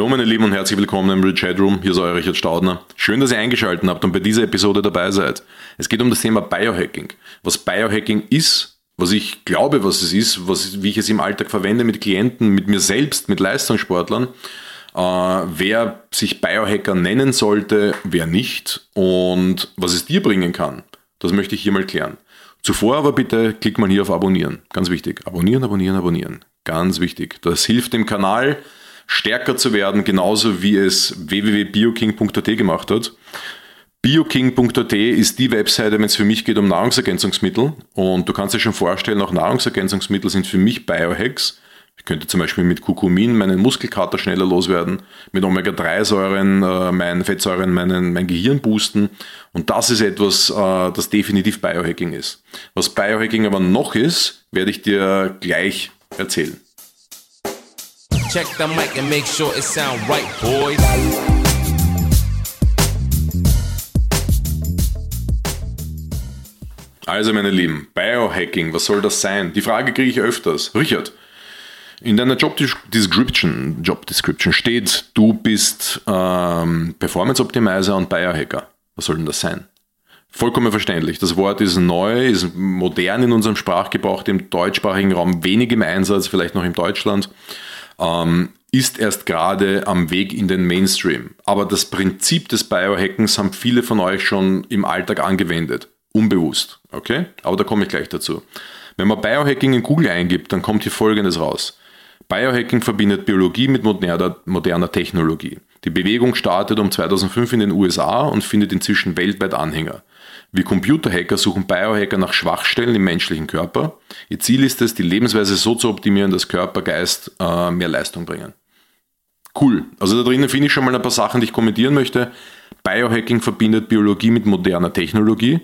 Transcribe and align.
Hallo 0.00 0.08
meine 0.08 0.24
Lieben 0.24 0.44
und 0.44 0.52
herzlich 0.52 0.78
willkommen 0.78 1.10
im 1.10 1.22
Rich 1.22 1.42
Headroom. 1.42 1.82
Hier 1.82 1.90
ist 1.90 1.98
euer 1.98 2.14
Richard 2.14 2.34
Staudner. 2.34 2.80
Schön, 2.96 3.20
dass 3.20 3.32
ihr 3.32 3.38
eingeschaltet 3.38 3.86
habt 3.86 4.02
und 4.02 4.12
bei 4.12 4.18
dieser 4.18 4.44
Episode 4.44 4.80
dabei 4.80 5.10
seid. 5.10 5.42
Es 5.76 5.90
geht 5.90 6.00
um 6.00 6.08
das 6.08 6.22
Thema 6.22 6.40
Biohacking. 6.40 7.08
Was 7.42 7.58
Biohacking 7.58 8.22
ist, 8.30 8.80
was 8.96 9.12
ich 9.12 9.44
glaube, 9.44 9.84
was 9.84 10.00
es 10.00 10.14
ist, 10.14 10.48
was, 10.48 10.82
wie 10.82 10.88
ich 10.88 10.96
es 10.96 11.10
im 11.10 11.20
Alltag 11.20 11.50
verwende 11.50 11.84
mit 11.84 12.00
Klienten, 12.00 12.48
mit 12.48 12.66
mir 12.66 12.80
selbst, 12.80 13.28
mit 13.28 13.40
Leistungssportlern, 13.40 14.28
äh, 14.94 14.98
wer 14.98 16.02
sich 16.10 16.40
Biohacker 16.40 16.94
nennen 16.94 17.34
sollte, 17.34 17.94
wer 18.02 18.24
nicht 18.24 18.88
und 18.94 19.70
was 19.76 19.92
es 19.92 20.06
dir 20.06 20.22
bringen 20.22 20.54
kann. 20.54 20.82
Das 21.18 21.32
möchte 21.32 21.54
ich 21.54 21.62
hier 21.62 21.72
mal 21.72 21.84
klären. 21.84 22.16
Zuvor 22.62 22.96
aber 22.96 23.12
bitte 23.12 23.52
klickt 23.52 23.76
mal 23.76 23.90
hier 23.90 24.00
auf 24.00 24.10
Abonnieren. 24.10 24.62
Ganz 24.72 24.88
wichtig. 24.88 25.20
Abonnieren, 25.26 25.62
abonnieren, 25.62 25.96
abonnieren. 25.96 26.42
Ganz 26.64 27.00
wichtig. 27.00 27.42
Das 27.42 27.66
hilft 27.66 27.92
dem 27.92 28.06
Kanal, 28.06 28.56
stärker 29.10 29.56
zu 29.56 29.72
werden, 29.72 30.04
genauso 30.04 30.62
wie 30.62 30.76
es 30.76 31.16
www.bioking.at 31.28 32.44
gemacht 32.44 32.92
hat. 32.92 33.12
Bioking.at 34.02 34.92
ist 34.92 35.40
die 35.40 35.50
Webseite, 35.50 35.98
wenn 35.98 36.04
es 36.04 36.14
für 36.14 36.24
mich 36.24 36.44
geht 36.44 36.56
um 36.56 36.68
Nahrungsergänzungsmittel. 36.68 37.72
Und 37.94 38.28
du 38.28 38.32
kannst 38.32 38.54
dir 38.54 38.60
schon 38.60 38.72
vorstellen, 38.72 39.20
auch 39.20 39.32
Nahrungsergänzungsmittel 39.32 40.30
sind 40.30 40.46
für 40.46 40.58
mich 40.58 40.86
Biohacks. 40.86 41.60
Ich 41.98 42.04
könnte 42.04 42.28
zum 42.28 42.38
Beispiel 42.38 42.62
mit 42.62 42.82
Kurkumin 42.82 43.36
meinen 43.36 43.58
Muskelkater 43.58 44.16
schneller 44.16 44.46
loswerden, 44.46 45.02
mit 45.32 45.44
Omega-3-Säuren, 45.44 46.62
äh, 46.62 46.92
meinen 46.92 47.24
Fettsäuren, 47.24 47.72
meinen, 47.72 48.12
mein 48.12 48.28
Gehirn 48.28 48.60
boosten. 48.60 49.10
Und 49.52 49.70
das 49.70 49.90
ist 49.90 50.00
etwas, 50.02 50.50
äh, 50.50 50.92
das 50.92 51.10
definitiv 51.10 51.60
Biohacking 51.60 52.12
ist. 52.12 52.44
Was 52.74 52.88
Biohacking 52.88 53.44
aber 53.44 53.58
noch 53.58 53.96
ist, 53.96 54.46
werde 54.52 54.70
ich 54.70 54.82
dir 54.82 55.36
gleich 55.40 55.90
erzählen. 56.16 56.58
Check 58.32 58.46
the 58.58 58.68
mic 58.68 58.96
and 58.96 59.10
make 59.10 59.26
sure 59.26 59.52
it 59.56 59.64
sound 59.64 60.00
right, 60.08 60.24
boys. 60.40 60.78
Also 67.06 67.32
meine 67.32 67.50
Lieben, 67.50 67.88
Biohacking, 67.92 68.72
was 68.72 68.84
soll 68.84 69.02
das 69.02 69.20
sein? 69.20 69.52
Die 69.52 69.60
Frage 69.60 69.92
kriege 69.92 70.10
ich 70.10 70.20
öfters. 70.20 70.72
Richard, 70.76 71.12
in 72.02 72.16
deiner 72.16 72.36
Job 72.36 72.56
Description, 72.56 73.82
Job 73.82 74.06
Description 74.06 74.52
steht, 74.52 75.06
du 75.14 75.32
bist 75.32 76.00
ähm, 76.06 76.94
Performance 77.00 77.42
Optimizer 77.42 77.96
und 77.96 78.08
Biohacker. 78.08 78.68
Was 78.94 79.06
soll 79.06 79.16
denn 79.16 79.26
das 79.26 79.40
sein? 79.40 79.66
Vollkommen 80.28 80.70
verständlich. 80.70 81.18
Das 81.18 81.36
Wort 81.36 81.60
ist 81.60 81.78
neu, 81.78 82.28
ist 82.28 82.54
modern 82.54 83.24
in 83.24 83.32
unserem 83.32 83.56
Sprachgebrauch, 83.56 84.22
im 84.26 84.50
deutschsprachigen 84.50 85.10
Raum 85.10 85.42
wenig 85.42 85.72
im 85.72 85.82
Einsatz, 85.82 86.28
vielleicht 86.28 86.54
noch 86.54 86.62
in 86.62 86.74
Deutschland 86.74 87.28
ähm, 88.00 88.50
ist 88.72 88.98
erst 88.98 89.26
gerade 89.26 89.86
am 89.86 90.10
Weg 90.10 90.32
in 90.32 90.48
den 90.48 90.66
Mainstream. 90.66 91.30
Aber 91.44 91.64
das 91.64 91.84
Prinzip 91.84 92.48
des 92.48 92.64
Biohackens 92.64 93.38
haben 93.38 93.52
viele 93.52 93.82
von 93.82 94.00
euch 94.00 94.24
schon 94.24 94.64
im 94.68 94.84
Alltag 94.84 95.20
angewendet. 95.20 95.88
Unbewusst. 96.12 96.80
Okay? 96.92 97.26
Aber 97.42 97.56
da 97.56 97.64
komme 97.64 97.84
ich 97.84 97.88
gleich 97.88 98.08
dazu. 98.08 98.42
Wenn 98.96 99.08
man 99.08 99.20
Biohacking 99.20 99.72
in 99.72 99.82
Google 99.82 100.08
eingibt, 100.08 100.52
dann 100.52 100.62
kommt 100.62 100.82
hier 100.82 100.92
Folgendes 100.92 101.38
raus. 101.38 101.78
Biohacking 102.28 102.80
verbindet 102.80 103.26
Biologie 103.26 103.68
mit 103.68 103.82
moderner, 103.82 104.36
moderner 104.44 104.90
Technologie. 104.90 105.58
Die 105.84 105.90
Bewegung 105.90 106.34
startet 106.34 106.78
um 106.78 106.90
2005 106.90 107.54
in 107.54 107.60
den 107.60 107.70
USA 107.70 108.22
und 108.22 108.44
findet 108.44 108.72
inzwischen 108.72 109.16
weltweit 109.16 109.54
Anhänger. 109.54 110.02
Wie 110.52 110.62
Computerhacker 110.62 111.36
suchen 111.36 111.66
Biohacker 111.66 112.18
nach 112.18 112.32
Schwachstellen 112.32 112.96
im 112.96 113.04
menschlichen 113.04 113.46
Körper. 113.46 113.98
Ihr 114.28 114.40
Ziel 114.40 114.64
ist 114.64 114.82
es, 114.82 114.94
die 114.94 115.02
Lebensweise 115.02 115.56
so 115.56 115.74
zu 115.74 115.88
optimieren, 115.88 116.30
dass 116.30 116.48
Körper, 116.48 116.82
Geist 116.82 117.32
äh, 117.38 117.70
mehr 117.70 117.88
Leistung 117.88 118.26
bringen. 118.26 118.52
Cool. 119.58 119.84
Also 119.98 120.16
da 120.16 120.28
drinnen 120.28 120.48
finde 120.48 120.66
ich 120.66 120.72
schon 120.72 120.84
mal 120.84 120.94
ein 120.94 121.02
paar 121.02 121.10
Sachen, 121.10 121.40
die 121.40 121.46
ich 121.46 121.52
kommentieren 121.52 121.94
möchte. 121.94 122.30
Biohacking 122.82 123.40
verbindet 123.40 123.88
Biologie 123.88 124.30
mit 124.30 124.46
moderner 124.46 124.92
Technologie. 124.92 125.60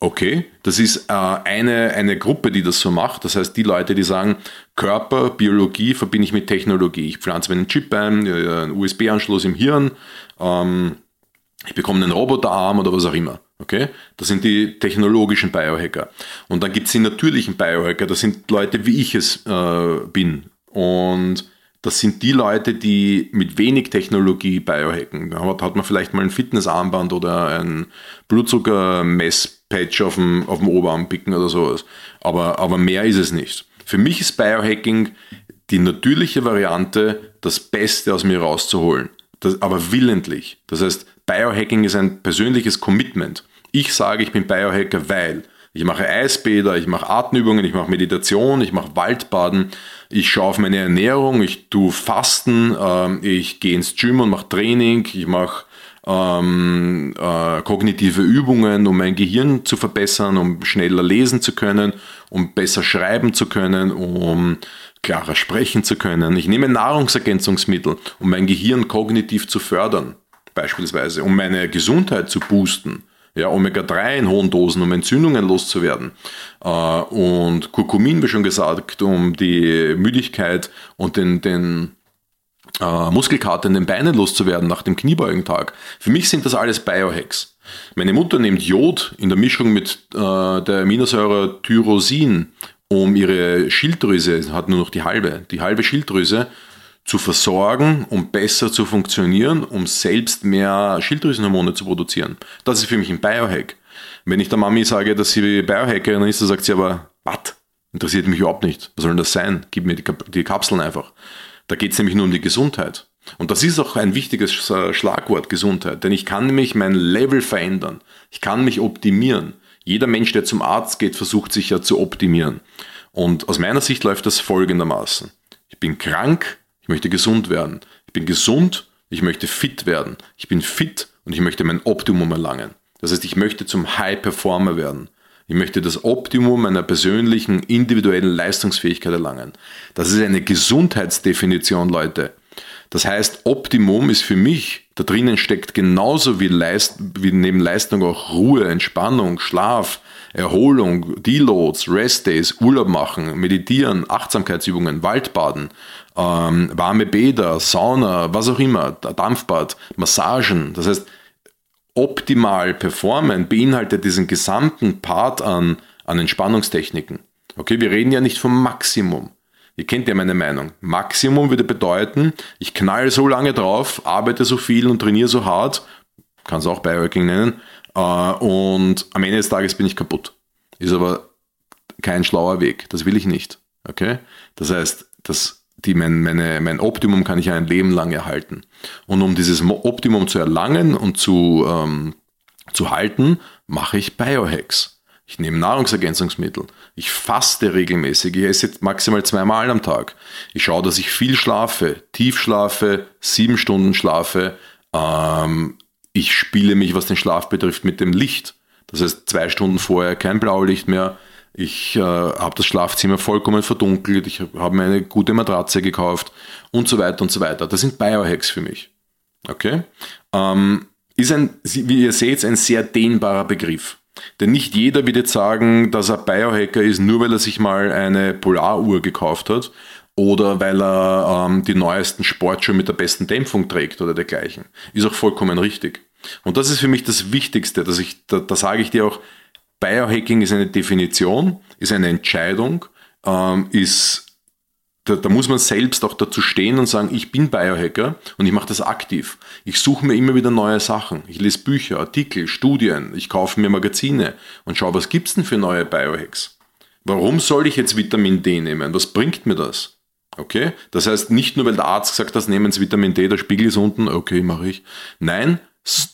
Okay, 0.00 0.44
das 0.62 0.78
ist 0.78 1.08
äh, 1.08 1.12
eine, 1.12 1.94
eine 1.94 2.18
Gruppe, 2.18 2.50
die 2.50 2.62
das 2.62 2.80
so 2.80 2.90
macht. 2.90 3.24
Das 3.24 3.36
heißt, 3.36 3.56
die 3.56 3.62
Leute, 3.62 3.94
die 3.94 4.02
sagen, 4.02 4.36
Körper, 4.76 5.30
Biologie 5.30 5.94
verbinde 5.94 6.26
ich 6.26 6.32
mit 6.32 6.46
Technologie. 6.46 7.08
Ich 7.08 7.18
pflanze 7.18 7.50
mir 7.50 7.58
einen 7.58 7.68
Chip 7.68 7.92
ein, 7.94 8.26
einen 8.26 8.72
USB-Anschluss 8.72 9.44
im 9.44 9.54
Hirn, 9.54 9.92
ähm, 10.38 10.96
ich 11.66 11.74
bekomme 11.74 12.04
einen 12.04 12.12
Roboterarm 12.12 12.78
oder 12.78 12.92
was 12.92 13.06
auch 13.06 13.14
immer. 13.14 13.40
Okay? 13.58 13.88
Das 14.16 14.28
sind 14.28 14.44
die 14.44 14.78
technologischen 14.78 15.50
Biohacker. 15.50 16.10
Und 16.48 16.62
dann 16.62 16.72
gibt 16.72 16.86
es 16.86 16.92
die 16.92 16.98
natürlichen 16.98 17.56
Biohacker, 17.56 18.06
das 18.06 18.20
sind 18.20 18.50
Leute, 18.50 18.84
wie 18.84 19.00
ich 19.00 19.14
es 19.14 19.46
äh, 19.46 20.00
bin. 20.12 20.50
Und 20.66 21.48
das 21.84 22.00
sind 22.00 22.22
die 22.22 22.32
Leute, 22.32 22.74
die 22.74 23.28
mit 23.32 23.58
wenig 23.58 23.90
Technologie 23.90 24.58
biohacken. 24.58 25.30
Da 25.30 25.44
hat 25.44 25.76
man 25.76 25.84
vielleicht 25.84 26.14
mal 26.14 26.22
ein 26.22 26.30
Fitnessarmband 26.30 27.12
oder 27.12 27.60
ein 27.60 27.86
Blutzuckermesspatch 29.68 30.02
auf 30.02 30.14
dem, 30.16 30.48
auf 30.48 30.58
dem 30.58 30.68
Oberarm 30.68 31.08
picken 31.08 31.34
oder 31.34 31.48
sowas. 31.48 31.84
Aber, 32.20 32.58
aber 32.58 32.78
mehr 32.78 33.04
ist 33.04 33.16
es 33.16 33.32
nicht. 33.32 33.66
Für 33.84 33.98
mich 33.98 34.20
ist 34.20 34.36
Biohacking 34.36 35.12
die 35.70 35.78
natürliche 35.78 36.44
Variante, 36.44 37.34
das 37.40 37.60
Beste 37.60 38.14
aus 38.14 38.24
mir 38.24 38.40
rauszuholen. 38.40 39.10
Das, 39.40 39.60
aber 39.62 39.92
willentlich. 39.92 40.58
Das 40.66 40.82
heißt, 40.82 41.06
Biohacking 41.26 41.84
ist 41.84 41.96
ein 41.96 42.22
persönliches 42.22 42.80
Commitment. 42.80 43.44
Ich 43.72 43.94
sage, 43.94 44.22
ich 44.22 44.32
bin 44.32 44.46
Biohacker, 44.46 45.08
weil 45.08 45.44
ich 45.72 45.84
mache 45.84 46.08
Eisbäder, 46.08 46.76
ich 46.76 46.86
mache 46.86 47.10
Atemübungen, 47.10 47.64
ich 47.64 47.74
mache 47.74 47.90
Meditation, 47.90 48.60
ich 48.60 48.72
mache 48.72 48.94
Waldbaden, 48.94 49.70
ich 50.08 50.30
schaue 50.30 50.50
auf 50.50 50.58
meine 50.58 50.76
Ernährung, 50.76 51.42
ich 51.42 51.68
tue 51.68 51.90
Fasten, 51.90 52.76
äh, 52.78 53.26
ich 53.26 53.58
gehe 53.58 53.74
ins 53.74 53.96
Gym 53.96 54.20
und 54.20 54.30
mache 54.30 54.48
Training, 54.48 55.08
ich 55.12 55.26
mache 55.26 55.63
ähm, 56.06 57.14
äh, 57.18 57.62
kognitive 57.62 58.22
Übungen, 58.22 58.86
um 58.86 58.96
mein 58.96 59.14
Gehirn 59.14 59.64
zu 59.64 59.76
verbessern, 59.76 60.36
um 60.36 60.64
schneller 60.64 61.02
lesen 61.02 61.40
zu 61.40 61.54
können, 61.54 61.92
um 62.30 62.52
besser 62.54 62.82
schreiben 62.82 63.32
zu 63.32 63.46
können, 63.46 63.90
um 63.90 64.58
klarer 65.02 65.34
sprechen 65.34 65.84
zu 65.84 65.96
können. 65.96 66.36
Ich 66.36 66.48
nehme 66.48 66.68
Nahrungsergänzungsmittel, 66.68 67.96
um 68.20 68.30
mein 68.30 68.46
Gehirn 68.46 68.88
kognitiv 68.88 69.48
zu 69.48 69.58
fördern, 69.58 70.16
beispielsweise, 70.54 71.24
um 71.24 71.36
meine 71.36 71.68
Gesundheit 71.68 72.30
zu 72.30 72.40
boosten 72.40 73.04
ja, 73.34 73.48
Omega-3 73.48 74.18
in 74.18 74.28
hohen 74.28 74.50
Dosen, 74.50 74.82
um 74.82 74.92
Entzündungen 74.92 75.46
loszuwerden. 75.46 76.12
Äh, 76.64 76.68
und 76.68 77.72
Kurkumin, 77.72 78.22
wie 78.22 78.28
schon 78.28 78.42
gesagt, 78.42 79.02
um 79.02 79.34
die 79.34 79.94
Müdigkeit 79.96 80.70
und 80.96 81.16
den, 81.16 81.40
den 81.40 81.96
äh, 82.80 83.10
Muskelkater 83.10 83.68
in 83.68 83.74
den 83.74 83.86
Beinen 83.86 84.14
loszuwerden 84.14 84.68
nach 84.68 84.82
dem 84.82 84.96
Kniebeugentag. 84.96 85.72
Für 85.98 86.10
mich 86.10 86.28
sind 86.28 86.44
das 86.44 86.54
alles 86.54 86.80
Biohacks. 86.80 87.56
Meine 87.94 88.12
Mutter 88.12 88.38
nimmt 88.38 88.62
Jod 88.62 89.14
in 89.18 89.28
der 89.28 89.38
Mischung 89.38 89.72
mit 89.72 89.98
äh, 90.14 90.18
der 90.18 90.82
Aminosäure 90.82 91.60
Tyrosin, 91.62 92.52
um 92.88 93.16
ihre 93.16 93.70
Schilddrüse, 93.70 94.52
hat 94.52 94.68
nur 94.68 94.78
noch 94.78 94.90
die 94.90 95.02
halbe, 95.02 95.44
die 95.50 95.60
halbe 95.60 95.82
Schilddrüse 95.82 96.48
zu 97.04 97.18
versorgen, 97.18 98.06
um 98.08 98.30
besser 98.30 98.72
zu 98.72 98.86
funktionieren, 98.86 99.62
um 99.62 99.86
selbst 99.86 100.44
mehr 100.44 100.98
Schilddrüsenhormone 101.00 101.74
zu 101.74 101.84
produzieren. 101.84 102.36
Das 102.64 102.78
ist 102.80 102.86
für 102.86 102.98
mich 102.98 103.10
ein 103.10 103.20
Biohack. 103.20 103.76
Wenn 104.24 104.40
ich 104.40 104.48
der 104.48 104.58
Mami 104.58 104.84
sage, 104.84 105.14
dass 105.14 105.32
sie 105.32 105.62
Biohackerin 105.62 106.22
ist, 106.22 106.40
dann 106.40 106.48
sagt 106.48 106.64
sie 106.64 106.72
aber, 106.72 107.10
was? 107.24 107.56
Interessiert 107.92 108.26
mich 108.26 108.40
überhaupt 108.40 108.64
nicht. 108.64 108.90
Was 108.96 109.02
soll 109.02 109.12
denn 109.12 109.18
das 109.18 109.32
sein? 109.32 109.66
Gib 109.70 109.86
mir 109.86 109.94
die, 109.94 110.04
die 110.28 110.44
Kapseln 110.44 110.80
einfach. 110.80 111.12
Da 111.66 111.76
geht 111.76 111.92
es 111.92 111.98
nämlich 111.98 112.14
nur 112.14 112.24
um 112.24 112.30
die 112.30 112.40
Gesundheit. 112.40 113.08
Und 113.38 113.50
das 113.50 113.62
ist 113.62 113.78
auch 113.78 113.96
ein 113.96 114.14
wichtiges 114.14 114.52
Schlagwort, 114.52 115.48
Gesundheit. 115.48 116.04
Denn 116.04 116.12
ich 116.12 116.26
kann 116.26 116.46
nämlich 116.46 116.74
mein 116.74 116.94
Level 116.94 117.40
verändern. 117.40 118.02
Ich 118.30 118.40
kann 118.40 118.64
mich 118.64 118.80
optimieren. 118.80 119.54
Jeder 119.84 120.06
Mensch, 120.06 120.32
der 120.32 120.44
zum 120.44 120.62
Arzt 120.62 120.98
geht, 120.98 121.16
versucht 121.16 121.52
sich 121.52 121.70
ja 121.70 121.80
zu 121.80 122.00
optimieren. 122.00 122.60
Und 123.12 123.48
aus 123.48 123.58
meiner 123.58 123.80
Sicht 123.80 124.04
läuft 124.04 124.26
das 124.26 124.40
folgendermaßen. 124.40 125.30
Ich 125.68 125.78
bin 125.78 125.98
krank, 125.98 126.58
ich 126.82 126.88
möchte 126.88 127.08
gesund 127.08 127.48
werden. 127.48 127.80
Ich 128.06 128.12
bin 128.12 128.26
gesund, 128.26 128.88
ich 129.08 129.22
möchte 129.22 129.46
fit 129.46 129.86
werden. 129.86 130.16
Ich 130.36 130.48
bin 130.48 130.62
fit 130.62 131.08
und 131.24 131.32
ich 131.32 131.40
möchte 131.40 131.64
mein 131.64 131.80
Optimum 131.84 132.30
erlangen. 132.32 132.70
Das 133.00 133.12
heißt, 133.12 133.24
ich 133.24 133.36
möchte 133.36 133.66
zum 133.66 133.98
High 133.98 134.20
Performer 134.20 134.76
werden. 134.76 135.08
Ich 135.46 135.54
möchte 135.54 135.82
das 135.82 136.04
Optimum 136.04 136.62
meiner 136.62 136.82
persönlichen, 136.82 137.60
individuellen 137.60 138.34
Leistungsfähigkeit 138.34 139.12
erlangen. 139.12 139.52
Das 139.92 140.10
ist 140.10 140.22
eine 140.22 140.40
Gesundheitsdefinition, 140.40 141.90
Leute. 141.90 142.32
Das 142.88 143.04
heißt, 143.04 143.40
Optimum 143.44 144.08
ist 144.08 144.22
für 144.22 144.36
mich, 144.36 144.86
da 144.94 145.04
drinnen 145.04 145.36
steckt 145.36 145.74
genauso 145.74 146.40
wie, 146.40 146.48
Leist, 146.48 146.96
wie 147.18 147.32
neben 147.32 147.60
Leistung 147.60 148.02
auch 148.02 148.32
Ruhe, 148.32 148.68
Entspannung, 148.68 149.38
Schlaf, 149.38 150.00
Erholung, 150.32 151.22
Deloads, 151.22 151.90
Restdays, 151.90 152.60
Urlaub 152.60 152.88
machen, 152.88 153.38
meditieren, 153.38 154.08
Achtsamkeitsübungen, 154.08 155.02
Waldbaden, 155.02 155.68
ähm, 156.16 156.70
warme 156.72 157.04
Bäder, 157.04 157.60
Sauna, 157.60 158.32
was 158.32 158.48
auch 158.48 158.60
immer, 158.60 158.92
Dampfbad, 158.92 159.76
Massagen. 159.96 160.72
Das 160.72 160.86
heißt, 160.86 161.06
optimal 161.94 162.74
performen 162.74 163.48
beinhaltet 163.48 164.04
diesen 164.04 164.26
gesamten 164.26 165.00
Part 165.00 165.42
an, 165.42 165.78
an 166.04 166.18
Entspannungstechniken. 166.18 167.20
Okay, 167.56 167.80
wir 167.80 167.90
reden 167.90 168.12
ja 168.12 168.20
nicht 168.20 168.38
vom 168.38 168.62
Maximum. 168.62 169.30
Ihr 169.76 169.86
kennt 169.86 170.08
ja 170.08 170.14
meine 170.14 170.34
Meinung. 170.34 170.72
Maximum 170.80 171.50
würde 171.50 171.64
bedeuten, 171.64 172.32
ich 172.58 172.74
knall 172.74 173.10
so 173.10 173.26
lange 173.26 173.52
drauf, 173.52 174.06
arbeite 174.06 174.44
so 174.44 174.56
viel 174.56 174.86
und 174.86 175.00
trainiere 175.00 175.28
so 175.28 175.44
hart, 175.44 175.86
kann 176.44 176.60
es 176.60 176.66
auch 176.66 176.80
Biohacking 176.80 177.26
nennen, 177.26 177.60
äh, 177.94 178.00
und 178.00 179.06
am 179.14 179.24
Ende 179.24 179.38
des 179.38 179.48
Tages 179.48 179.74
bin 179.74 179.86
ich 179.86 179.96
kaputt. 179.96 180.34
Ist 180.78 180.92
aber 180.92 181.30
kein 182.02 182.24
schlauer 182.24 182.60
Weg. 182.60 182.88
Das 182.90 183.04
will 183.04 183.16
ich 183.16 183.26
nicht. 183.26 183.58
Okay? 183.88 184.18
Das 184.56 184.70
heißt, 184.70 185.06
das, 185.22 185.63
die, 185.84 185.94
mein, 185.94 186.22
meine, 186.22 186.60
mein 186.60 186.80
Optimum 186.80 187.24
kann 187.24 187.38
ich 187.38 187.50
ein 187.50 187.66
Leben 187.66 187.90
lang 187.90 188.12
erhalten. 188.12 188.62
Und 189.06 189.22
um 189.22 189.34
dieses 189.34 189.62
Optimum 189.62 190.28
zu 190.28 190.38
erlangen 190.38 190.94
und 190.94 191.18
zu, 191.18 191.64
ähm, 191.68 192.14
zu 192.72 192.90
halten, 192.90 193.38
mache 193.66 193.98
ich 193.98 194.16
Biohacks. 194.16 195.02
Ich 195.26 195.38
nehme 195.38 195.58
Nahrungsergänzungsmittel. 195.58 196.66
Ich 196.96 197.10
faste 197.10 197.72
regelmäßig. 197.72 198.36
Ich 198.36 198.44
esse 198.44 198.70
maximal 198.80 199.22
zweimal 199.22 199.70
am 199.70 199.82
Tag. 199.82 200.16
Ich 200.52 200.64
schaue, 200.64 200.82
dass 200.82 200.98
ich 200.98 201.10
viel 201.10 201.36
schlafe, 201.36 202.02
tief 202.12 202.38
schlafe, 202.38 203.06
sieben 203.20 203.56
Stunden 203.56 203.94
schlafe. 203.94 204.58
Ähm, 204.92 205.78
ich 206.12 206.34
spiele 206.34 206.74
mich, 206.74 206.94
was 206.94 207.06
den 207.06 207.16
Schlaf 207.16 207.48
betrifft, 207.48 207.84
mit 207.84 208.00
dem 208.00 208.12
Licht. 208.12 208.54
Das 208.86 209.00
heißt, 209.00 209.28
zwei 209.28 209.48
Stunden 209.48 209.78
vorher 209.78 210.14
kein 210.14 210.40
Blaulicht 210.40 210.88
mehr. 210.88 211.18
Ich 211.56 211.94
äh, 211.94 212.00
habe 212.00 212.54
das 212.56 212.66
Schlafzimmer 212.66 213.16
vollkommen 213.16 213.62
verdunkelt. 213.62 214.26
Ich 214.26 214.40
habe 214.40 214.76
mir 214.76 214.84
eine 214.84 215.02
gute 215.02 215.34
Matratze 215.34 215.80
gekauft 215.80 216.32
und 216.72 216.88
so 216.88 216.98
weiter 216.98 217.22
und 217.22 217.30
so 217.30 217.40
weiter. 217.40 217.68
Das 217.68 217.80
sind 217.80 217.96
Biohacks 217.96 218.50
für 218.50 218.60
mich. 218.60 218.90
Okay? 219.48 219.84
Ähm, 220.32 220.86
ist 221.16 221.30
ein, 221.30 221.50
wie 221.62 222.02
ihr 222.02 222.12
seht, 222.12 222.44
ein 222.44 222.56
sehr 222.56 222.82
dehnbarer 222.82 223.44
Begriff. 223.44 223.98
Denn 224.40 224.52
nicht 224.52 224.74
jeder 224.74 225.06
wird 225.06 225.16
jetzt 225.16 225.32
sagen, 225.32 225.90
dass 225.92 226.08
er 226.08 226.18
Biohacker 226.18 226.82
ist, 226.82 226.98
nur 226.98 227.20
weil 227.20 227.32
er 227.32 227.38
sich 227.38 227.60
mal 227.60 227.92
eine 227.92 228.34
Polaruhr 228.34 229.00
gekauft 229.00 229.48
hat 229.48 229.70
oder 230.16 230.60
weil 230.60 230.80
er 230.82 231.46
ähm, 231.48 231.64
die 231.64 231.74
neuesten 231.74 232.24
Sportschuhe 232.24 232.74
mit 232.74 232.88
der 232.88 232.92
besten 232.94 233.26
Dämpfung 233.26 233.68
trägt 233.68 234.00
oder 234.00 234.14
dergleichen. 234.14 234.66
Ist 234.92 235.06
auch 235.06 235.14
vollkommen 235.14 235.58
richtig. 235.58 236.00
Und 236.42 236.56
das 236.56 236.70
ist 236.70 236.80
für 236.80 236.88
mich 236.88 237.04
das 237.04 237.32
Wichtigste, 237.32 237.84
dass 237.84 237.98
ich, 237.98 238.26
da, 238.26 238.38
da 238.38 238.56
sage 238.56 238.82
ich 238.82 238.90
dir 238.90 239.06
auch, 239.06 239.20
Biohacking 239.84 240.40
ist 240.40 240.52
eine 240.52 240.66
Definition, 240.66 241.60
ist 241.78 241.92
eine 241.92 242.08
Entscheidung, 242.08 242.86
ähm, 243.26 243.68
ist 243.70 244.24
da, 245.04 245.16
da, 245.16 245.28
muss 245.28 245.50
man 245.50 245.58
selbst 245.58 246.02
auch 246.06 246.14
dazu 246.14 246.40
stehen 246.40 246.78
und 246.78 246.86
sagen, 246.86 247.10
ich 247.12 247.30
bin 247.30 247.50
Biohacker 247.50 248.14
und 248.38 248.46
ich 248.46 248.52
mache 248.52 248.68
das 248.68 248.80
aktiv. 248.80 249.36
Ich 249.66 249.78
suche 249.78 250.06
mir 250.06 250.14
immer 250.14 250.34
wieder 250.34 250.50
neue 250.50 250.80
Sachen. 250.80 251.22
Ich 251.28 251.38
lese 251.38 251.58
Bücher, 251.58 252.00
Artikel, 252.00 252.48
Studien, 252.48 253.12
ich 253.14 253.28
kaufe 253.28 253.60
mir 253.60 253.68
Magazine 253.68 254.32
und 254.64 254.78
schaue, 254.78 254.94
was 254.94 255.10
gibt's 255.10 255.34
denn 255.34 255.44
für 255.44 255.58
neue 255.58 255.84
Biohacks? 255.84 256.56
Warum 257.04 257.38
soll 257.38 257.66
ich 257.66 257.76
jetzt 257.76 257.98
Vitamin 257.98 258.42
D 258.42 258.62
nehmen? 258.62 258.94
Was 258.94 259.08
bringt 259.08 259.44
mir 259.44 259.54
das? 259.54 259.98
Okay? 260.38 260.72
Das 260.92 261.06
heißt, 261.06 261.30
nicht 261.30 261.58
nur 261.58 261.66
weil 261.66 261.76
der 261.76 261.84
Arzt 261.84 262.16
gesagt 262.16 262.34
hat, 262.34 262.48
nehmen 262.48 262.72
Sie 262.72 262.80
Vitamin 262.80 263.12
D, 263.12 263.28
der 263.28 263.36
Spiegel 263.36 263.66
ist 263.66 263.76
unten, 263.76 264.08
okay, 264.08 264.42
mache 264.42 264.70
ich. 264.70 264.82
Nein, 265.18 265.60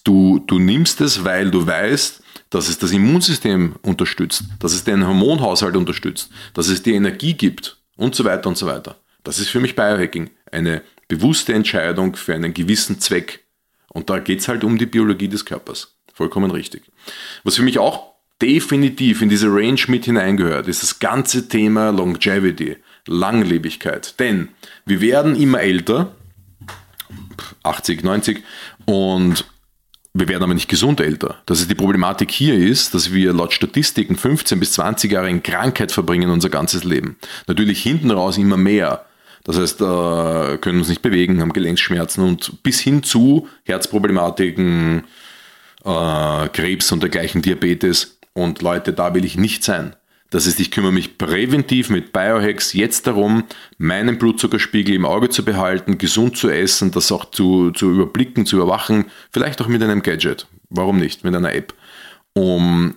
du, 0.02 0.40
du 0.40 0.58
nimmst 0.58 1.00
es, 1.00 1.24
weil 1.24 1.52
du 1.52 1.64
weißt, 1.64 2.20
dass 2.50 2.68
es 2.68 2.78
das 2.78 2.92
Immunsystem 2.92 3.76
unterstützt, 3.82 4.44
dass 4.58 4.72
es 4.72 4.84
den 4.84 5.06
Hormonhaushalt 5.06 5.76
unterstützt, 5.76 6.30
dass 6.52 6.68
es 6.68 6.82
dir 6.82 6.94
Energie 6.94 7.34
gibt 7.34 7.78
und 7.96 8.14
so 8.14 8.24
weiter 8.24 8.48
und 8.48 8.58
so 8.58 8.66
weiter. 8.66 8.96
Das 9.22 9.38
ist 9.38 9.48
für 9.48 9.60
mich 9.60 9.76
Biohacking. 9.76 10.30
Eine 10.50 10.82
bewusste 11.08 11.52
Entscheidung 11.52 12.16
für 12.16 12.34
einen 12.34 12.52
gewissen 12.52 13.00
Zweck. 13.00 13.44
Und 13.88 14.10
da 14.10 14.18
geht 14.18 14.40
es 14.40 14.48
halt 14.48 14.64
um 14.64 14.78
die 14.78 14.86
Biologie 14.86 15.28
des 15.28 15.44
Körpers. 15.44 15.96
Vollkommen 16.12 16.50
richtig. 16.50 16.82
Was 17.44 17.56
für 17.56 17.62
mich 17.62 17.78
auch 17.78 18.14
definitiv 18.40 19.22
in 19.22 19.28
diese 19.28 19.48
Range 19.48 19.80
mit 19.88 20.06
hineingehört, 20.06 20.66
ist 20.68 20.82
das 20.82 20.98
ganze 20.98 21.48
Thema 21.48 21.90
Longevity, 21.90 22.76
Langlebigkeit. 23.06 24.18
Denn 24.18 24.48
wir 24.86 25.00
werden 25.00 25.36
immer 25.36 25.60
älter, 25.60 26.14
80, 27.62 28.02
90, 28.02 28.42
und 28.86 29.44
wir 30.12 30.28
werden 30.28 30.42
aber 30.42 30.54
nicht 30.54 30.68
gesund 30.68 31.00
älter. 31.00 31.36
Das 31.46 31.60
ist 31.60 31.70
die 31.70 31.76
Problematik 31.76 32.30
hier 32.30 32.54
ist, 32.54 32.94
dass 32.94 33.12
wir 33.12 33.32
laut 33.32 33.52
Statistiken 33.52 34.16
15 34.16 34.58
bis 34.58 34.72
20 34.72 35.12
Jahre 35.12 35.30
in 35.30 35.42
Krankheit 35.42 35.92
verbringen 35.92 36.30
unser 36.30 36.48
ganzes 36.48 36.82
Leben. 36.82 37.16
Natürlich 37.46 37.82
hinten 37.82 38.10
raus 38.10 38.36
immer 38.36 38.56
mehr. 38.56 39.04
Das 39.44 39.58
heißt, 39.58 39.80
äh, 39.80 40.58
können 40.58 40.78
uns 40.78 40.88
nicht 40.88 41.02
bewegen, 41.02 41.40
haben 41.40 41.52
Gelenkschmerzen 41.52 42.24
und 42.24 42.62
bis 42.62 42.80
hin 42.80 43.02
zu 43.02 43.48
Herzproblematiken, 43.64 45.04
äh, 45.84 46.48
Krebs 46.48 46.92
und 46.92 47.02
dergleichen 47.02 47.40
Diabetes. 47.40 48.18
Und 48.32 48.62
Leute, 48.62 48.92
da 48.92 49.14
will 49.14 49.24
ich 49.24 49.36
nicht 49.36 49.64
sein. 49.64 49.94
Das 50.30 50.46
heißt, 50.46 50.60
ich 50.60 50.70
kümmere 50.70 50.92
mich 50.92 51.18
präventiv 51.18 51.90
mit 51.90 52.12
Biohacks 52.12 52.72
jetzt 52.72 53.08
darum, 53.08 53.44
meinen 53.78 54.18
Blutzuckerspiegel 54.18 54.94
im 54.94 55.04
Auge 55.04 55.28
zu 55.28 55.44
behalten, 55.44 55.98
gesund 55.98 56.36
zu 56.36 56.48
essen, 56.48 56.92
das 56.92 57.10
auch 57.10 57.30
zu, 57.32 57.72
zu 57.72 57.90
überblicken, 57.90 58.46
zu 58.46 58.56
überwachen, 58.56 59.06
vielleicht 59.32 59.60
auch 59.60 59.66
mit 59.66 59.82
einem 59.82 60.02
Gadget. 60.02 60.46
Warum 60.68 60.98
nicht? 60.98 61.24
Mit 61.24 61.34
einer 61.34 61.52
App. 61.52 61.74
Um 62.32 62.94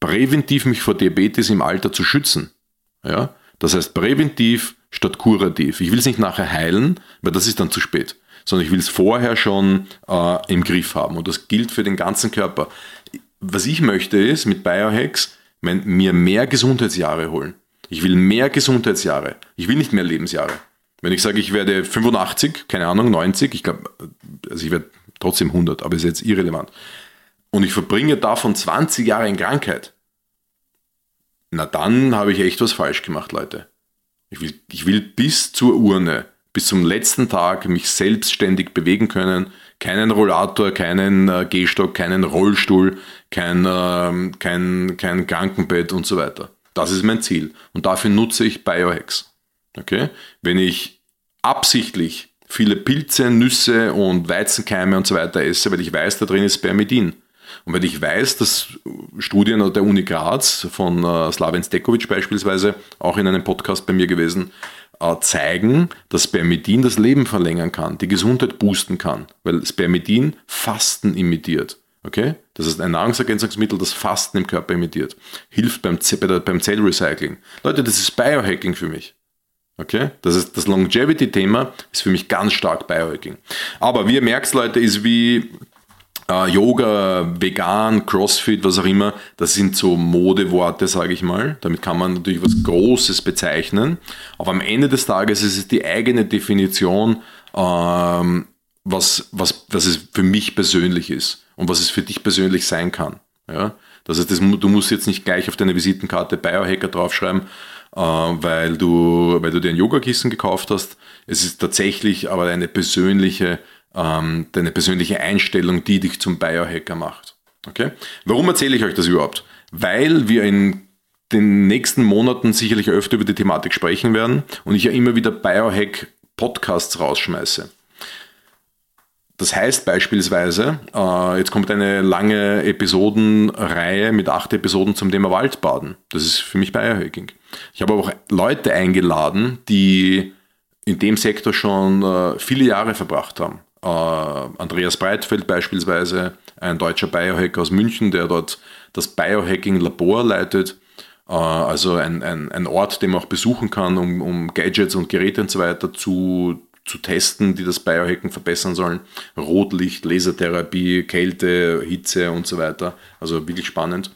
präventiv 0.00 0.64
mich 0.64 0.80
vor 0.80 0.94
Diabetes 0.94 1.50
im 1.50 1.60
Alter 1.60 1.92
zu 1.92 2.02
schützen. 2.02 2.50
Ja? 3.04 3.34
Das 3.58 3.74
heißt 3.74 3.92
präventiv 3.92 4.74
statt 4.90 5.18
kurativ. 5.18 5.82
Ich 5.82 5.92
will 5.92 5.98
es 5.98 6.06
nicht 6.06 6.18
nachher 6.18 6.50
heilen, 6.50 6.98
weil 7.20 7.32
das 7.32 7.46
ist 7.46 7.60
dann 7.60 7.70
zu 7.70 7.80
spät, 7.80 8.16
sondern 8.46 8.64
ich 8.64 8.72
will 8.72 8.78
es 8.78 8.88
vorher 8.88 9.36
schon 9.36 9.86
äh, 10.08 10.52
im 10.52 10.64
Griff 10.64 10.94
haben. 10.94 11.16
Und 11.18 11.28
das 11.28 11.48
gilt 11.48 11.70
für 11.70 11.84
den 11.84 11.96
ganzen 11.96 12.30
Körper. 12.30 12.68
Was 13.40 13.66
ich 13.66 13.82
möchte 13.82 14.16
ist 14.16 14.46
mit 14.46 14.64
Biohacks, 14.64 15.36
mir 15.64 16.12
mehr 16.12 16.46
Gesundheitsjahre 16.46 17.30
holen. 17.30 17.54
Ich 17.88 18.02
will 18.02 18.16
mehr 18.16 18.50
Gesundheitsjahre. 18.50 19.36
Ich 19.56 19.68
will 19.68 19.76
nicht 19.76 19.92
mehr 19.92 20.04
Lebensjahre. 20.04 20.54
Wenn 21.02 21.12
ich 21.12 21.22
sage, 21.22 21.38
ich 21.38 21.52
werde 21.52 21.84
85, 21.84 22.66
keine 22.68 22.86
Ahnung, 22.86 23.10
90, 23.10 23.54
ich 23.54 23.62
glaube, 23.62 23.90
also 24.50 24.64
ich 24.64 24.70
werde 24.70 24.90
trotzdem 25.20 25.48
100, 25.48 25.82
aber 25.82 25.96
ist 25.96 26.04
jetzt 26.04 26.22
irrelevant. 26.22 26.70
Und 27.50 27.62
ich 27.62 27.72
verbringe 27.72 28.16
davon 28.16 28.54
20 28.54 29.06
Jahre 29.06 29.28
in 29.28 29.36
Krankheit. 29.36 29.92
Na 31.50 31.66
dann 31.66 32.14
habe 32.14 32.32
ich 32.32 32.40
echt 32.40 32.60
was 32.60 32.72
falsch 32.72 33.02
gemacht, 33.02 33.32
Leute. 33.32 33.68
Ich 34.30 34.40
will, 34.40 34.54
ich 34.72 34.86
will 34.86 35.00
bis 35.00 35.52
zur 35.52 35.76
Urne, 35.76 36.26
bis 36.52 36.66
zum 36.66 36.84
letzten 36.84 37.28
Tag 37.28 37.68
mich 37.68 37.88
selbstständig 37.88 38.70
bewegen 38.74 39.08
können, 39.08 39.52
keinen 39.78 40.10
Rollator, 40.10 40.72
keinen 40.72 41.28
äh, 41.28 41.46
Gehstock, 41.48 41.94
keinen 41.94 42.24
Rollstuhl, 42.24 42.98
kein, 43.34 43.66
äh, 43.66 44.30
kein, 44.38 44.96
kein 44.96 45.26
Krankenbett 45.26 45.92
und 45.92 46.06
so 46.06 46.16
weiter. 46.16 46.50
Das 46.72 46.92
ist 46.92 47.02
mein 47.02 47.20
Ziel. 47.20 47.52
Und 47.72 47.84
dafür 47.84 48.10
nutze 48.10 48.44
ich 48.44 48.62
Biohacks. 48.62 49.34
Okay? 49.76 50.10
Wenn 50.40 50.56
ich 50.56 51.00
absichtlich 51.42 52.32
viele 52.46 52.76
Pilze, 52.76 53.30
Nüsse 53.30 53.92
und 53.92 54.28
Weizenkeime 54.28 54.96
und 54.96 55.06
so 55.08 55.16
weiter 55.16 55.42
esse, 55.42 55.72
weil 55.72 55.80
ich 55.80 55.92
weiß, 55.92 56.18
da 56.18 56.26
drin 56.26 56.44
ist 56.44 56.54
Spermidin. 56.54 57.14
Und 57.64 57.74
weil 57.74 57.84
ich 57.84 58.00
weiß, 58.00 58.36
dass 58.36 58.68
Studien 59.18 59.72
der 59.72 59.82
Uni 59.82 60.04
Graz 60.04 60.68
von 60.70 61.02
äh, 61.02 61.32
Slaven 61.32 61.64
Stekovic 61.64 62.08
beispielsweise, 62.08 62.76
auch 63.00 63.18
in 63.18 63.26
einem 63.26 63.42
Podcast 63.42 63.84
bei 63.84 63.92
mir 63.92 64.06
gewesen, 64.06 64.52
äh, 65.00 65.16
zeigen, 65.20 65.88
dass 66.08 66.24
Spermidin 66.24 66.82
das 66.82 66.98
Leben 66.98 67.26
verlängern 67.26 67.72
kann, 67.72 67.98
die 67.98 68.08
Gesundheit 68.08 68.60
boosten 68.60 68.96
kann, 68.96 69.26
weil 69.42 69.66
Spermidin 69.66 70.36
Fasten 70.46 71.14
imitiert. 71.14 71.78
Okay? 72.04 72.34
Das 72.52 72.66
ist 72.66 72.80
ein 72.80 72.92
Nahrungsergänzungsmittel, 72.92 73.78
das 73.78 73.92
Fasten 73.92 74.38
im 74.38 74.46
Körper 74.46 74.74
imitiert. 74.74 75.16
Hilft 75.48 75.82
beim, 75.82 75.98
beim 76.44 76.60
Zellrecycling. 76.60 77.38
Leute, 77.64 77.82
das 77.82 77.98
ist 77.98 78.14
Biohacking 78.14 78.74
für 78.74 78.88
mich. 78.88 79.14
Okay? 79.78 80.10
Das 80.22 80.36
ist 80.36 80.56
das 80.56 80.66
Longevity-Thema, 80.66 81.72
ist 81.92 82.02
für 82.02 82.10
mich 82.10 82.28
ganz 82.28 82.52
stark 82.52 82.86
Biohacking. 82.86 83.38
Aber 83.80 84.06
wie 84.06 84.14
ihr 84.14 84.22
merkt, 84.22 84.52
Leute, 84.52 84.80
ist 84.80 85.02
wie 85.02 85.50
äh, 86.30 86.48
Yoga, 86.48 87.34
Vegan, 87.40 88.04
Crossfit, 88.04 88.62
was 88.62 88.78
auch 88.78 88.84
immer, 88.84 89.14
das 89.38 89.54
sind 89.54 89.74
so 89.74 89.96
Modeworte, 89.96 90.86
sage 90.86 91.14
ich 91.14 91.22
mal. 91.22 91.56
Damit 91.62 91.80
kann 91.80 91.98
man 91.98 92.14
natürlich 92.14 92.42
was 92.42 92.62
Großes 92.62 93.22
bezeichnen. 93.22 93.96
Aber 94.38 94.50
am 94.50 94.60
Ende 94.60 94.90
des 94.90 95.06
Tages 95.06 95.42
ist 95.42 95.56
es 95.56 95.68
die 95.68 95.84
eigene 95.84 96.26
Definition, 96.26 97.22
ähm, 97.54 98.46
was, 98.84 99.28
was, 99.32 99.64
was 99.68 99.86
es 99.86 100.08
für 100.12 100.22
mich 100.22 100.54
persönlich 100.54 101.10
ist 101.10 101.43
und 101.56 101.68
was 101.68 101.80
es 101.80 101.90
für 101.90 102.02
dich 102.02 102.22
persönlich 102.22 102.66
sein 102.66 102.92
kann. 102.92 103.20
Ja? 103.48 103.74
Das 104.04 104.18
heißt, 104.18 104.30
das, 104.30 104.38
du 104.38 104.68
musst 104.68 104.90
jetzt 104.90 105.06
nicht 105.06 105.24
gleich 105.24 105.48
auf 105.48 105.56
deine 105.56 105.74
Visitenkarte 105.74 106.36
Biohacker 106.36 106.88
draufschreiben, 106.88 107.42
äh, 107.96 108.00
weil, 108.00 108.76
du, 108.76 109.38
weil 109.40 109.50
du 109.50 109.60
dir 109.60 109.70
ein 109.70 109.76
Yogakissen 109.76 110.30
gekauft 110.30 110.70
hast. 110.70 110.96
Es 111.26 111.44
ist 111.44 111.60
tatsächlich 111.60 112.30
aber 112.30 112.46
eine 112.46 112.68
persönliche 112.68 113.58
ähm, 113.94 114.46
deine 114.52 114.72
persönliche 114.72 115.20
Einstellung, 115.20 115.84
die 115.84 116.00
dich 116.00 116.20
zum 116.20 116.38
Biohacker 116.38 116.94
macht. 116.94 117.36
Okay? 117.66 117.92
Warum 118.24 118.48
erzähle 118.48 118.76
ich 118.76 118.84
euch 118.84 118.94
das 118.94 119.06
überhaupt? 119.06 119.44
Weil 119.70 120.28
wir 120.28 120.42
in 120.42 120.82
den 121.32 121.66
nächsten 121.66 122.04
Monaten 122.04 122.52
sicherlich 122.52 122.90
öfter 122.90 123.16
über 123.16 123.24
die 123.24 123.34
Thematik 123.34 123.72
sprechen 123.72 124.14
werden 124.14 124.42
und 124.64 124.74
ich 124.74 124.84
ja 124.84 124.92
immer 124.92 125.16
wieder 125.16 125.30
Biohack-Podcasts 125.30 127.00
rausschmeiße. 127.00 127.70
Das 129.36 129.54
heißt 129.54 129.84
beispielsweise, 129.84 130.78
äh, 130.94 131.38
jetzt 131.38 131.50
kommt 131.50 131.70
eine 131.70 132.02
lange 132.02 132.62
Episodenreihe 132.62 134.12
mit 134.12 134.28
acht 134.28 134.52
Episoden 134.52 134.94
zum 134.94 135.10
Thema 135.10 135.30
Waldbaden. 135.30 135.96
Das 136.10 136.22
ist 136.22 136.38
für 136.38 136.58
mich 136.58 136.70
Biohacking. 136.70 137.32
Ich 137.72 137.82
habe 137.82 137.94
auch 137.94 138.12
Leute 138.30 138.72
eingeladen, 138.72 139.58
die 139.68 140.32
in 140.84 140.98
dem 141.00 141.16
Sektor 141.16 141.52
schon 141.52 142.02
äh, 142.02 142.38
viele 142.38 142.64
Jahre 142.64 142.94
verbracht 142.94 143.40
haben. 143.40 143.60
Äh, 143.82 143.88
Andreas 143.88 144.96
Breitfeld 144.96 145.46
beispielsweise, 145.48 146.34
ein 146.60 146.78
deutscher 146.78 147.08
Biohacker 147.08 147.62
aus 147.62 147.72
München, 147.72 148.12
der 148.12 148.28
dort 148.28 148.58
das 148.92 149.08
Biohacking-Labor 149.08 150.24
leitet. 150.24 150.78
Also 151.26 151.94
ein, 151.94 152.22
ein, 152.22 152.52
ein 152.52 152.66
Ort, 152.66 153.00
den 153.00 153.10
man 153.10 153.22
auch 153.22 153.26
besuchen 153.26 153.70
kann, 153.70 153.96
um, 153.96 154.20
um 154.20 154.52
Gadgets 154.52 154.94
und 154.94 155.08
Geräte 155.08 155.40
und 155.40 155.50
so 155.50 155.58
weiter 155.58 155.90
zu, 155.90 156.60
zu 156.84 156.98
testen, 156.98 157.54
die 157.54 157.64
das 157.64 157.80
Biohacken 157.80 158.30
verbessern 158.30 158.74
sollen. 158.74 159.00
Rotlicht, 159.36 160.04
Lasertherapie, 160.04 161.04
Kälte, 161.04 161.82
Hitze 161.86 162.30
und 162.30 162.46
so 162.46 162.58
weiter. 162.58 162.94
Also 163.20 163.46
wirklich 163.48 163.66
spannend. 163.66 164.10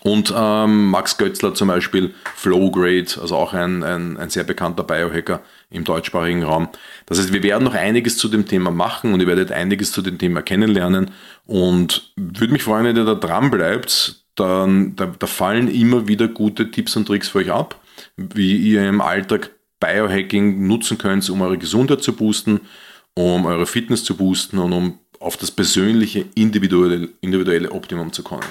Und 0.00 0.32
ähm, 0.36 0.90
Max 0.90 1.16
Götzler 1.16 1.54
zum 1.54 1.68
Beispiel, 1.68 2.14
Flowgrade, 2.34 3.20
also 3.20 3.36
auch 3.36 3.52
ein, 3.52 3.82
ein, 3.84 4.16
ein 4.16 4.30
sehr 4.30 4.42
bekannter 4.42 4.82
Biohacker 4.82 5.42
im 5.70 5.84
deutschsprachigen 5.84 6.42
Raum. 6.42 6.68
Das 7.06 7.18
heißt, 7.18 7.32
wir 7.32 7.42
werden 7.42 7.64
noch 7.64 7.74
einiges 7.74 8.16
zu 8.16 8.28
dem 8.28 8.46
Thema 8.46 8.70
machen 8.70 9.12
und 9.12 9.20
ihr 9.20 9.26
werdet 9.26 9.52
einiges 9.52 9.92
zu 9.92 10.02
dem 10.02 10.18
Thema 10.18 10.42
kennenlernen. 10.42 11.10
Und 11.46 12.12
würde 12.16 12.52
mich 12.52 12.64
freuen, 12.64 12.84
wenn 12.84 12.96
ihr 12.96 13.04
da 13.04 13.14
dran 13.14 13.50
bleibt. 13.50 14.24
Dann, 14.34 14.96
da, 14.96 15.12
da 15.18 15.26
fallen 15.26 15.68
immer 15.68 16.08
wieder 16.08 16.26
gute 16.26 16.70
Tipps 16.70 16.96
und 16.96 17.06
Tricks 17.06 17.28
für 17.28 17.38
euch 17.38 17.52
ab, 17.52 17.78
wie 18.16 18.56
ihr 18.56 18.88
im 18.88 19.02
Alltag 19.02 19.50
Biohacking 19.82 20.66
nutzen 20.66 20.96
könnt, 20.96 21.28
um 21.28 21.42
eure 21.42 21.58
Gesundheit 21.58 22.02
zu 22.02 22.14
boosten, 22.14 22.60
um 23.14 23.44
eure 23.46 23.66
Fitness 23.66 24.04
zu 24.04 24.16
boosten 24.16 24.58
und 24.58 24.72
um 24.72 24.98
auf 25.18 25.36
das 25.36 25.50
persönliche, 25.50 26.24
individuelle, 26.34 27.08
individuelle 27.20 27.72
Optimum 27.72 28.12
zu 28.12 28.22
kommen. 28.22 28.46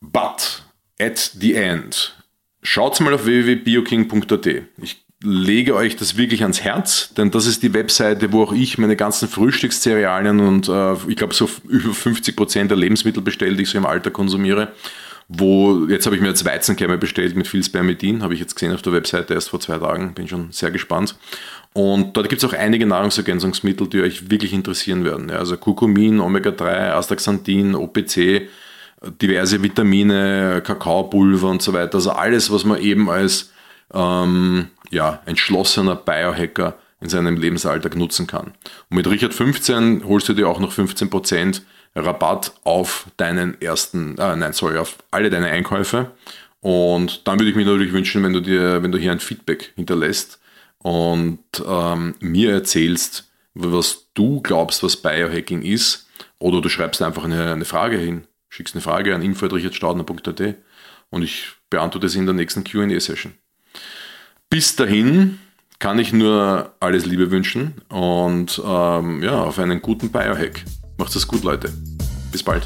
But 0.00 0.62
at 1.00 1.32
the 1.38 1.54
end, 1.54 2.14
schaut 2.62 3.00
mal 3.00 3.14
auf 3.14 3.24
www.bioking.at. 3.24 4.46
Ich 4.82 5.04
lege 5.22 5.74
euch 5.74 5.96
das 5.96 6.18
wirklich 6.18 6.42
ans 6.42 6.60
Herz, 6.60 7.14
denn 7.14 7.30
das 7.30 7.46
ist 7.46 7.62
die 7.62 7.72
Webseite, 7.72 8.32
wo 8.32 8.42
auch 8.42 8.52
ich 8.52 8.76
meine 8.76 8.96
ganzen 8.96 9.26
Frühstückscerealien 9.26 10.40
und 10.40 10.68
äh, 10.68 10.94
ich 11.08 11.16
glaube 11.16 11.32
so 11.32 11.48
über 11.66 11.94
50 11.94 12.36
Prozent 12.36 12.70
der 12.70 12.76
Lebensmittel 12.76 13.22
bestelle, 13.22 13.56
die 13.56 13.62
ich 13.62 13.70
so 13.70 13.78
im 13.78 13.86
Alter 13.86 14.10
konsumiere 14.10 14.72
wo 15.28 15.86
jetzt 15.86 16.06
habe 16.06 16.16
ich 16.16 16.22
mir 16.22 16.28
jetzt 16.28 16.44
Weizenkerne 16.44 16.98
bestellt 16.98 17.36
mit 17.36 17.48
viel 17.48 17.64
Spermidin, 17.64 18.22
habe 18.22 18.34
ich 18.34 18.40
jetzt 18.40 18.54
gesehen 18.54 18.74
auf 18.74 18.82
der 18.82 18.92
Webseite 18.92 19.34
erst 19.34 19.50
vor 19.50 19.60
zwei 19.60 19.78
Tagen, 19.78 20.14
bin 20.14 20.28
schon 20.28 20.52
sehr 20.52 20.70
gespannt. 20.70 21.16
Und 21.72 22.16
dort 22.16 22.28
gibt 22.28 22.42
es 22.42 22.48
auch 22.48 22.56
einige 22.56 22.86
Nahrungsergänzungsmittel, 22.86 23.88
die 23.88 24.02
euch 24.02 24.30
wirklich 24.30 24.52
interessieren 24.52 25.04
werden. 25.04 25.28
Ja, 25.28 25.36
also 25.36 25.56
Kurkumin, 25.56 26.20
Omega-3, 26.20 26.92
Astaxanthin, 26.92 27.74
OPC, 27.74 28.48
diverse 29.20 29.62
Vitamine, 29.62 30.62
Kakaopulver 30.64 31.48
und 31.48 31.62
so 31.62 31.72
weiter. 31.72 31.96
Also 31.96 32.12
alles, 32.12 32.52
was 32.52 32.64
man 32.64 32.80
eben 32.80 33.10
als 33.10 33.52
ähm, 33.92 34.68
ja, 34.90 35.20
entschlossener 35.26 35.96
Biohacker 35.96 36.76
in 37.00 37.08
seinem 37.08 37.36
Lebensalltag 37.36 37.96
nutzen 37.96 38.26
kann. 38.26 38.52
Und 38.88 38.96
mit 38.96 39.08
Richard 39.08 39.34
15 39.34 40.04
holst 40.06 40.28
du 40.28 40.34
dir 40.34 40.48
auch 40.48 40.60
noch 40.60 40.72
15 40.72 41.10
Prozent 41.10 41.62
Rabatt 41.94 42.54
auf 42.64 43.06
deinen 43.16 43.60
ersten, 43.60 44.18
äh, 44.18 44.36
nein, 44.36 44.52
sorry, 44.52 44.78
auf 44.78 44.98
alle 45.10 45.30
deine 45.30 45.48
Einkäufe. 45.48 46.10
Und 46.60 47.26
dann 47.28 47.38
würde 47.38 47.50
ich 47.50 47.56
mir 47.56 47.64
natürlich 47.64 47.92
wünschen, 47.92 48.22
wenn 48.24 48.32
du 48.32 48.40
dir, 48.40 48.82
wenn 48.82 48.92
du 48.92 48.98
hier 48.98 49.12
ein 49.12 49.20
Feedback 49.20 49.72
hinterlässt 49.76 50.40
und 50.78 51.38
ähm, 51.66 52.14
mir 52.20 52.52
erzählst, 52.52 53.30
was 53.54 54.06
du 54.14 54.40
glaubst, 54.40 54.82
was 54.82 54.96
Biohacking 54.96 55.62
ist, 55.62 56.08
oder 56.38 56.60
du 56.60 56.68
schreibst 56.68 57.00
einfach 57.02 57.24
eine, 57.24 57.52
eine 57.52 57.64
Frage 57.64 57.96
hin, 57.96 58.26
schickst 58.48 58.74
eine 58.74 58.82
Frage 58.82 59.14
an 59.14 59.22
info.richardstaudner.at 59.22 60.56
und 61.10 61.22
ich 61.22 61.52
beantworte 61.70 62.08
sie 62.08 62.18
in 62.18 62.26
der 62.26 62.34
nächsten 62.34 62.64
QA-Session. 62.64 63.34
Bis 64.50 64.76
dahin 64.76 65.38
kann 65.78 65.98
ich 65.98 66.12
nur 66.12 66.74
alles 66.80 67.06
Liebe 67.06 67.30
wünschen 67.30 67.74
und 67.88 68.60
ähm, 68.64 69.22
ja, 69.22 69.42
auf 69.42 69.58
einen 69.58 69.82
guten 69.82 70.10
Biohack. 70.10 70.64
Macht's 70.96 71.16
es 71.16 71.26
gut, 71.26 71.42
Leute. 71.42 71.72
Bis 72.30 72.42
bald. 72.42 72.64